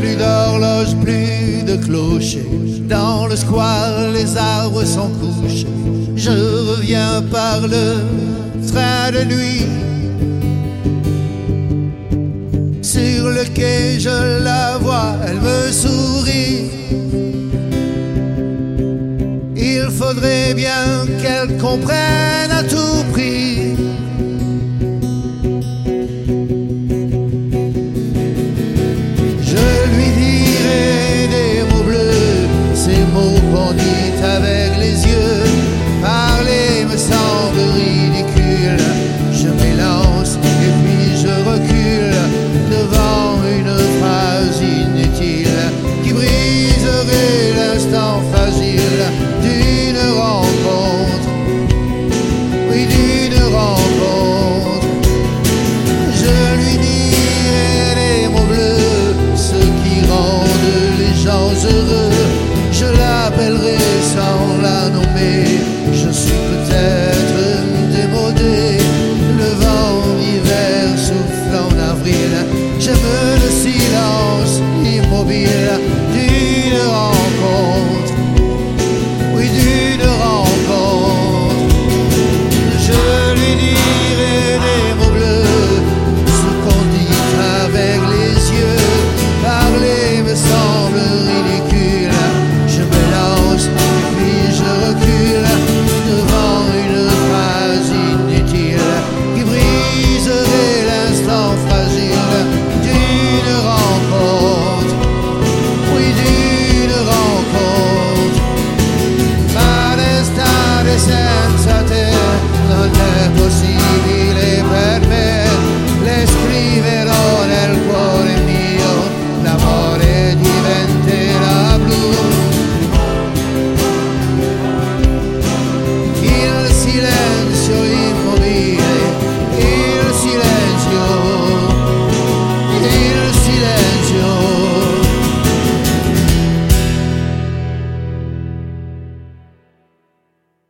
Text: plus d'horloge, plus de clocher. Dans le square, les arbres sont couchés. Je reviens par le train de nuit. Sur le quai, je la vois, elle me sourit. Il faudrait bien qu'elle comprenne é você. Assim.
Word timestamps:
plus 0.00 0.16
d'horloge, 0.16 0.94
plus 1.02 1.62
de 1.64 1.76
clocher. 1.76 2.46
Dans 2.88 3.26
le 3.26 3.36
square, 3.36 4.10
les 4.12 4.36
arbres 4.36 4.84
sont 4.84 5.10
couchés. 5.20 5.66
Je 6.16 6.30
reviens 6.30 7.22
par 7.30 7.60
le 7.62 7.96
train 8.68 9.10
de 9.10 9.24
nuit. 9.24 9.66
Sur 12.82 13.30
le 13.30 13.44
quai, 13.54 13.98
je 13.98 14.42
la 14.44 14.78
vois, 14.78 15.14
elle 15.26 15.40
me 15.40 15.72
sourit. 15.72 16.70
Il 19.56 19.88
faudrait 19.90 20.54
bien 20.54 21.06
qu'elle 21.20 21.56
comprenne 21.58 22.51
é 113.22 113.28
você. 113.28 113.66
Assim. 113.66 113.71